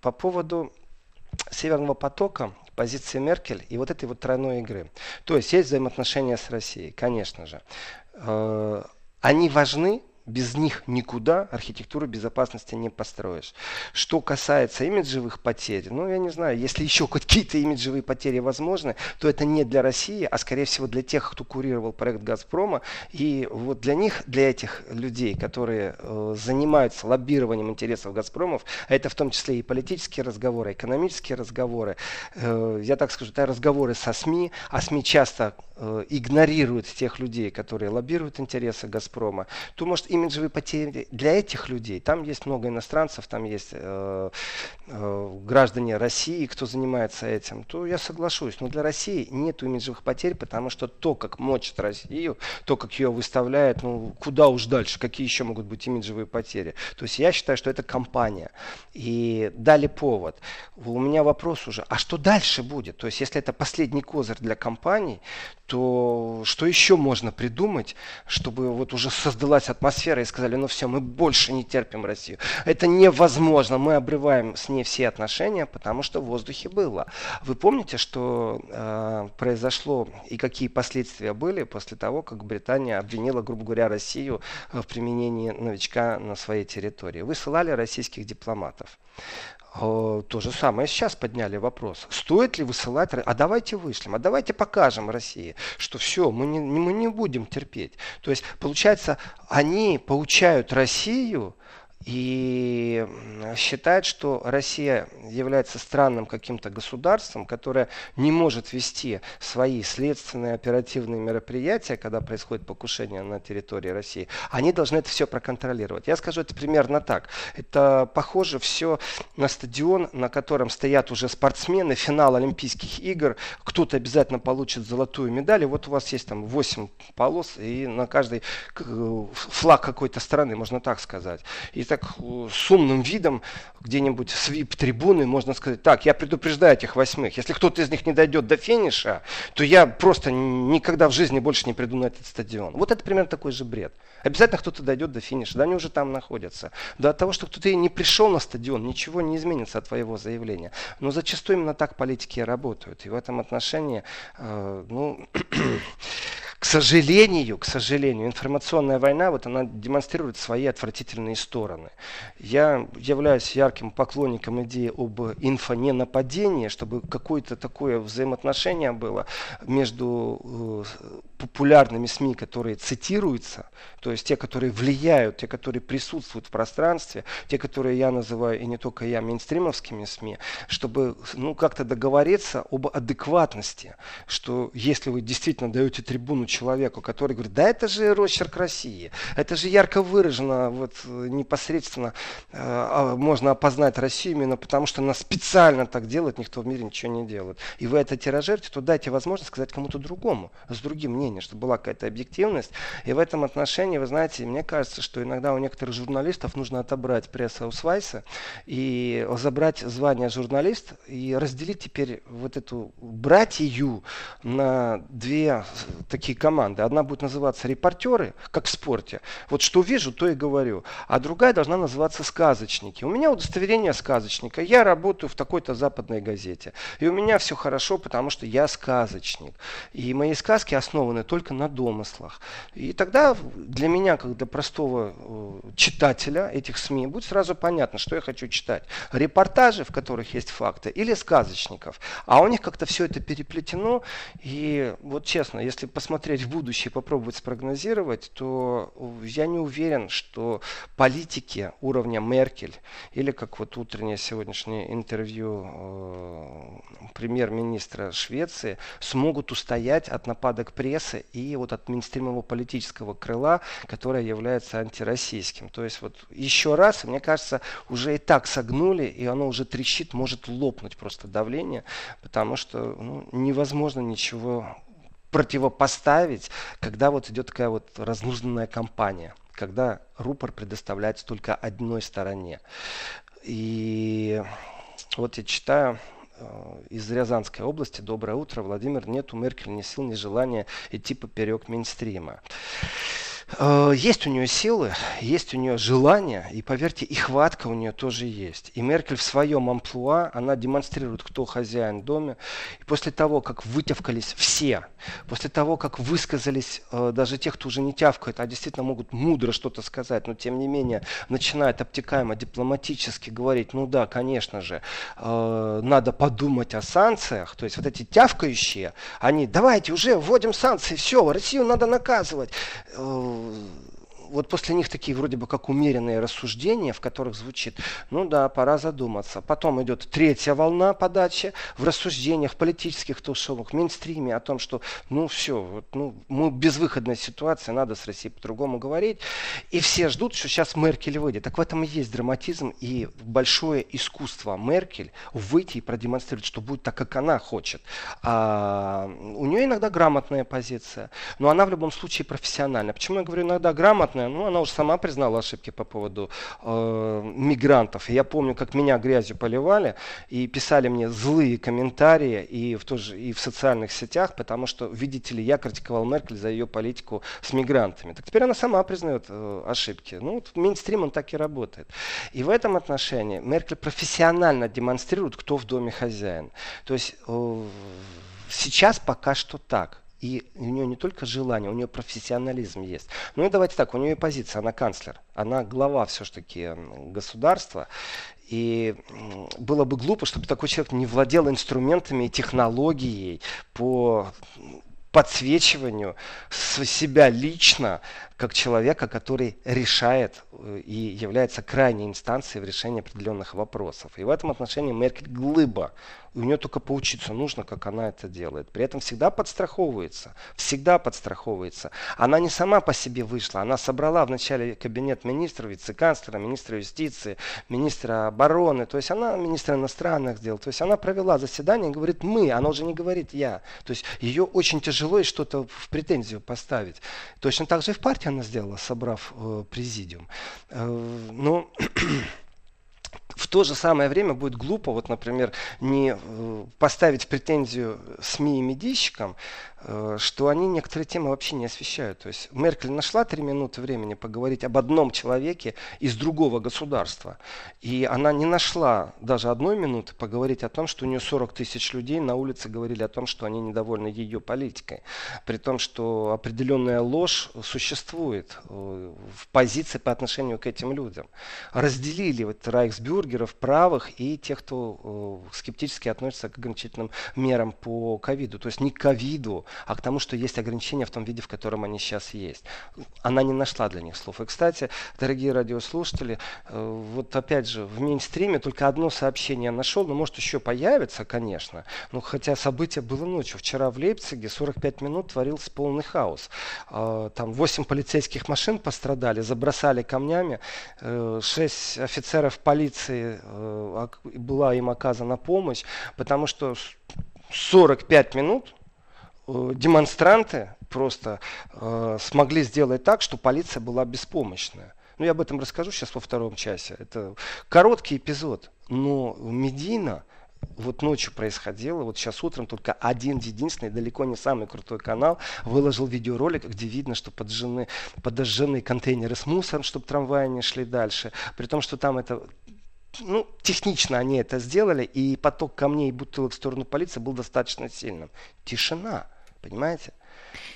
[0.00, 0.72] По поводу
[1.50, 4.90] Северного потока позиции Меркель и вот этой вот тройной игры.
[5.24, 7.62] То есть есть взаимоотношения с Россией, конечно же.
[8.14, 8.82] Э,
[9.20, 13.54] они важны, без них никуда архитектуру безопасности не построишь.
[13.92, 19.28] Что касается имиджевых потерь, ну, я не знаю, если еще какие-то имиджевые потери возможны, то
[19.28, 22.80] это не для России, а скорее всего для тех, кто курировал проект «Газпрома».
[23.12, 29.14] И вот для них, для этих людей, которые э, занимаются лоббированием интересов «Газпромов», это в
[29.14, 31.96] том числе и политические разговоры, экономические разговоры,
[32.34, 37.50] э, я так скажу, это разговоры со СМИ, а СМИ часто э, игнорируют тех людей,
[37.50, 42.00] которые лоббируют интересы «Газпрома», то, может, имиджевые потери для этих людей.
[42.00, 44.30] Там есть много иностранцев, там есть э,
[44.86, 48.60] э, граждане России, кто занимается этим, то я соглашусь.
[48.60, 53.10] Но для России нет имиджевых потерь, потому что то, как мочит Россию, то, как ее
[53.10, 56.74] выставляет, ну, куда уж дальше, какие еще могут быть имиджевые потери.
[56.96, 58.50] То есть я считаю, что это компания.
[58.92, 60.40] И дали повод.
[60.76, 62.96] У меня вопрос уже, а что дальше будет?
[62.96, 65.20] То есть если это последний козырь для компании,
[65.66, 67.96] то что еще можно придумать,
[68.26, 72.38] чтобы вот уже создалась атмосфера и сказали, ну все, мы больше не терпим Россию.
[72.66, 77.06] Это невозможно, мы обрываем с ней все отношения, потому что в воздухе было.
[77.42, 83.64] Вы помните, что э, произошло и какие последствия были после того, как Британия обвинила, грубо
[83.64, 84.40] говоря, Россию
[84.72, 87.22] в применении новичка на своей территории?
[87.22, 88.98] Высылали российских дипломатов.
[89.76, 92.06] Э, то же самое сейчас подняли вопрос.
[92.08, 96.92] Стоит ли высылать, а давайте вышлем, а давайте покажем России, что все, мы не, мы
[96.92, 97.94] не будем терпеть.
[98.22, 99.18] То есть, получается,
[99.48, 101.56] они получают Россию
[102.04, 103.06] и
[103.56, 111.96] считает, что Россия является странным каким-то государством, которое не может вести свои следственные оперативные мероприятия,
[111.96, 114.28] когда происходит покушение на территории России.
[114.50, 116.06] Они должны это все проконтролировать.
[116.06, 117.28] Я скажу это примерно так.
[117.56, 118.98] Это похоже все
[119.36, 123.36] на стадион, на котором стоят уже спортсмены, финал Олимпийских игр.
[123.62, 125.62] Кто-то обязательно получит золотую медаль.
[125.62, 128.42] И вот у вас есть там 8 полос, и на каждой
[128.74, 131.40] флаг какой-то страны, можно так сказать.
[131.72, 133.42] И так э, с умным видом
[133.80, 138.12] где-нибудь с вип-трибуны можно сказать, так, я предупреждаю этих восьмых, если кто-то из них не
[138.12, 139.22] дойдет до финиша,
[139.54, 142.72] то я просто никогда в жизни больше не приду на этот стадион.
[142.74, 143.92] Вот это примерно такой же бред.
[144.22, 146.72] Обязательно кто-то дойдет до финиша, да они уже там находятся.
[146.98, 150.72] До того, что кто-то и не пришел на стадион, ничего не изменится от твоего заявления.
[151.00, 153.04] Но зачастую именно так политики работают.
[153.04, 154.02] И в этом отношении,
[154.38, 155.28] э, ну,
[156.58, 161.90] к сожалению, к сожалению, информационная война, вот она демонстрирует свои отвратительные стороны.
[162.38, 169.26] Я являюсь ярким поклонником идеи об инфоненападении, чтобы какое-то такое взаимоотношение было
[169.66, 173.68] между э, популярными СМИ, которые цитируются,
[174.00, 178.66] то есть те, которые влияют, те, которые присутствуют в пространстве, те, которые я называю, и
[178.66, 180.38] не только я, мейнстримовскими СМИ,
[180.68, 183.96] чтобы ну, как-то договориться об адекватности,
[184.26, 189.56] что если вы действительно даете трибуну человеку, который говорит, да это же росчерк России, это
[189.56, 192.14] же ярко выражено, вот непосредственно
[192.52, 196.84] э, а, можно опознать Россию именно потому, что она специально так делает, никто в мире
[196.84, 197.58] ничего не делает.
[197.78, 201.62] И вы это тиражируете, то дайте возможность сказать кому-то другому, с другим мнением мнение, чтобы
[201.62, 202.70] была какая-то объективность.
[203.04, 207.30] И в этом отношении, вы знаете, мне кажется, что иногда у некоторых журналистов нужно отобрать
[207.30, 208.24] пресс-аусвайса
[208.66, 214.04] и забрать звание журналист и разделить теперь вот эту братью
[214.42, 215.64] на две
[216.34, 216.82] такие команды.
[216.82, 219.20] Одна будет называться репортеры, как в спорте.
[219.50, 220.84] Вот что вижу, то и говорю.
[221.08, 223.04] А другая должна называться сказочники.
[223.04, 224.62] У меня удостоверение сказочника.
[224.62, 226.72] Я работаю в такой-то западной газете.
[227.00, 229.54] И у меня все хорошо, потому что я сказочник.
[229.94, 232.40] И мои сказки основаны только на домыслах.
[232.74, 238.16] И тогда для меня, как для простого э, читателя этих СМИ, будет сразу понятно, что
[238.16, 238.84] я хочу читать.
[239.12, 242.00] Репортажи, в которых есть факты, или сказочников.
[242.26, 244.02] А у них как-то все это переплетено.
[244.42, 250.60] И вот честно, если посмотреть в будущее, попробовать спрогнозировать, то я не уверен, что
[250.96, 252.74] политики уровня Меркель
[253.12, 261.54] или как вот утреннее сегодняшнее интервью э, премьер-министра Швеции смогут устоять от нападок прессы и
[261.56, 265.68] вот от мейнстримового политического крыла, которое является антироссийским.
[265.68, 270.14] То есть вот еще раз, мне кажется, уже и так согнули, и оно уже трещит,
[270.14, 271.84] может лопнуть просто давление,
[272.22, 274.76] потому что ну, невозможно ничего
[275.34, 282.60] противопоставить, когда вот идет такая вот разнузданная кампания, когда рупор предоставляется только одной стороне.
[283.42, 284.40] И
[285.16, 285.98] вот я читаю
[286.36, 288.00] Э, из Рязанской области.
[288.00, 289.08] Доброе утро, Владимир.
[289.08, 292.40] Нет у Меркель ни сил, ни желания идти поперек мейнстрима.
[293.58, 297.92] Э, есть у нее силы, есть у нее желание, и поверьте, и хватка у нее
[297.92, 298.72] тоже есть.
[298.74, 302.36] И Меркель в своем амплуа, она демонстрирует, кто хозяин в доме.
[302.80, 304.86] И после того, как вытявкались все,
[305.28, 309.52] после того, как высказались э, даже те, кто уже не тявкает, а действительно могут мудро
[309.52, 314.80] что-то сказать, но тем не менее начинает обтекаемо дипломатически говорить, ну да, конечно же,
[315.16, 317.56] э, надо подумать о санкциях.
[317.56, 322.50] То есть вот эти тявкающие, они, давайте уже вводим санкции, все, Россию надо наказывать
[323.34, 323.93] うん。
[324.34, 327.78] Вот после них такие вроде бы как умеренные рассуждения, в которых звучит,
[328.10, 329.40] ну да, пора задуматься.
[329.40, 335.28] Потом идет третья волна подачи в рассуждениях, политических тусовок, в мейнстриме о том, что ну
[335.28, 339.20] все, вот, ну, мы безвыходная ситуация, надо с Россией по-другому говорить.
[339.70, 341.44] И все ждут, что сейчас Меркель выйдет.
[341.44, 346.82] Так в этом и есть драматизм и большое искусство Меркель выйти и продемонстрировать, что будет
[346.82, 347.82] так, как она хочет.
[348.22, 352.92] А, у нее иногда грамотная позиция, но она в любом случае профессиональная.
[352.92, 354.23] Почему я говорю иногда грамотная?
[354.28, 356.30] Ну, она уже сама признала ошибки по поводу
[356.62, 358.08] э, мигрантов.
[358.08, 359.94] Я помню, как меня грязью поливали
[360.28, 365.34] и писали мне злые комментарии и в, тоже, и в социальных сетях, потому что, видите
[365.34, 368.12] ли, я критиковал Меркель за ее политику с мигрантами.
[368.12, 370.16] Так теперь она сама признает э, ошибки.
[370.16, 371.88] Ну, вот мейнстрим он так и работает.
[372.32, 376.50] И в этом отношении Меркель профессионально демонстрирует, кто в доме хозяин.
[376.84, 377.64] То есть э,
[378.48, 380.03] сейчас пока что так.
[380.24, 383.10] И у нее не только желание, у нее профессионализм есть.
[383.36, 386.70] Ну и давайте так, у нее позиция, она канцлер, она глава все-таки
[387.12, 387.88] государства.
[388.48, 388.96] И
[389.58, 393.42] было бы глупо, чтобы такой человек не владел инструментами и технологией
[393.74, 394.28] по
[395.12, 396.16] подсвечиванию
[396.50, 398.00] себя лично
[398.36, 404.12] как человека, который решает э, и является крайней инстанцией в решении определенных вопросов.
[404.16, 405.92] И в этом отношении Меркель глыба.
[406.34, 408.68] У нее только поучиться нужно, как она это делает.
[408.70, 410.34] При этом всегда подстраховывается.
[410.56, 411.92] Всегда подстраховывается.
[412.16, 413.60] Она не сама по себе вышла.
[413.60, 417.36] Она собрала в начале кабинет министров, вице-канцлера, министра юстиции,
[417.68, 418.84] министра обороны.
[418.86, 420.58] То есть она министра иностранных дел.
[420.58, 422.50] То есть она провела заседание и говорит «мы».
[422.50, 423.62] Она уже не говорит «я».
[423.84, 426.96] То есть ее очень тяжело и что-то в претензию поставить.
[427.38, 430.28] Точно так же и в партии она сделала, собрав э, президиум.
[430.70, 430.86] Э,
[431.32, 431.70] но
[433.28, 438.62] в то же самое время будет глупо, вот, например, не э, поставить претензию СМИ и
[438.62, 439.36] медийщикам,
[440.18, 442.20] что они некоторые темы вообще не освещают.
[442.20, 447.38] То есть Меркель нашла три минуты времени поговорить об одном человеке из другого государства.
[447.80, 451.92] И она не нашла даже одной минуты поговорить о том, что у нее 40 тысяч
[451.92, 455.02] людей на улице говорили о том, что они недовольны ее политикой.
[455.46, 461.26] При том, что определенная ложь существует э, в позиции по отношению к этим людям.
[461.72, 468.58] Разделили вот райхсбюргеров, правых и тех, кто э, скептически относится к ограничительным мерам по ковиду.
[468.58, 471.48] То есть не к ковиду, а к тому, что есть ограничения в том виде, в
[471.48, 472.64] котором они сейчас есть.
[473.22, 474.40] Она не нашла для них слов.
[474.40, 480.06] И, кстати, дорогие радиослушатели, э, вот опять же, в мейнстриме только одно сообщение я нашел,
[480.06, 481.84] но может еще появится, конечно.
[482.12, 483.58] Но хотя событие было ночью.
[483.58, 486.50] Вчера в Лейпциге 45 минут творился полный хаос.
[486.90, 490.60] Э, там 8 полицейских машин пострадали, забросали камнями.
[491.00, 493.38] 6 э, офицеров полиции
[494.24, 495.84] была им оказана помощь,
[496.16, 496.74] потому что
[497.50, 498.83] 45 минут Э,
[499.46, 501.40] демонстранты просто
[501.72, 504.94] э, смогли сделать так, что полиция была беспомощная.
[505.18, 506.96] Ну, я об этом расскажу сейчас во втором часе.
[506.98, 507.34] Это
[507.68, 510.24] короткий эпизод, но медийно
[510.76, 516.06] вот ночью происходило, вот сейчас утром только один единственный, далеко не самый крутой канал, выложил
[516.06, 517.88] видеоролик, где видно, что поджжены,
[518.22, 521.32] подожжены контейнеры с мусором, чтобы трамваи не шли дальше.
[521.56, 522.42] При том, что там это
[523.20, 527.88] ну, технично они это сделали, и поток камней и бутылок в сторону полиции был достаточно
[527.88, 528.30] сильным.
[528.64, 529.26] Тишина.
[529.68, 530.12] Понимаете?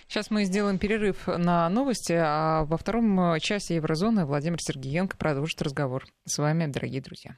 [0.08, 6.06] Сейчас мы сделаем перерыв на новости, а во втором часе Еврозоны Владимир Сергеенко продолжит разговор
[6.24, 7.36] с вами, дорогие друзья.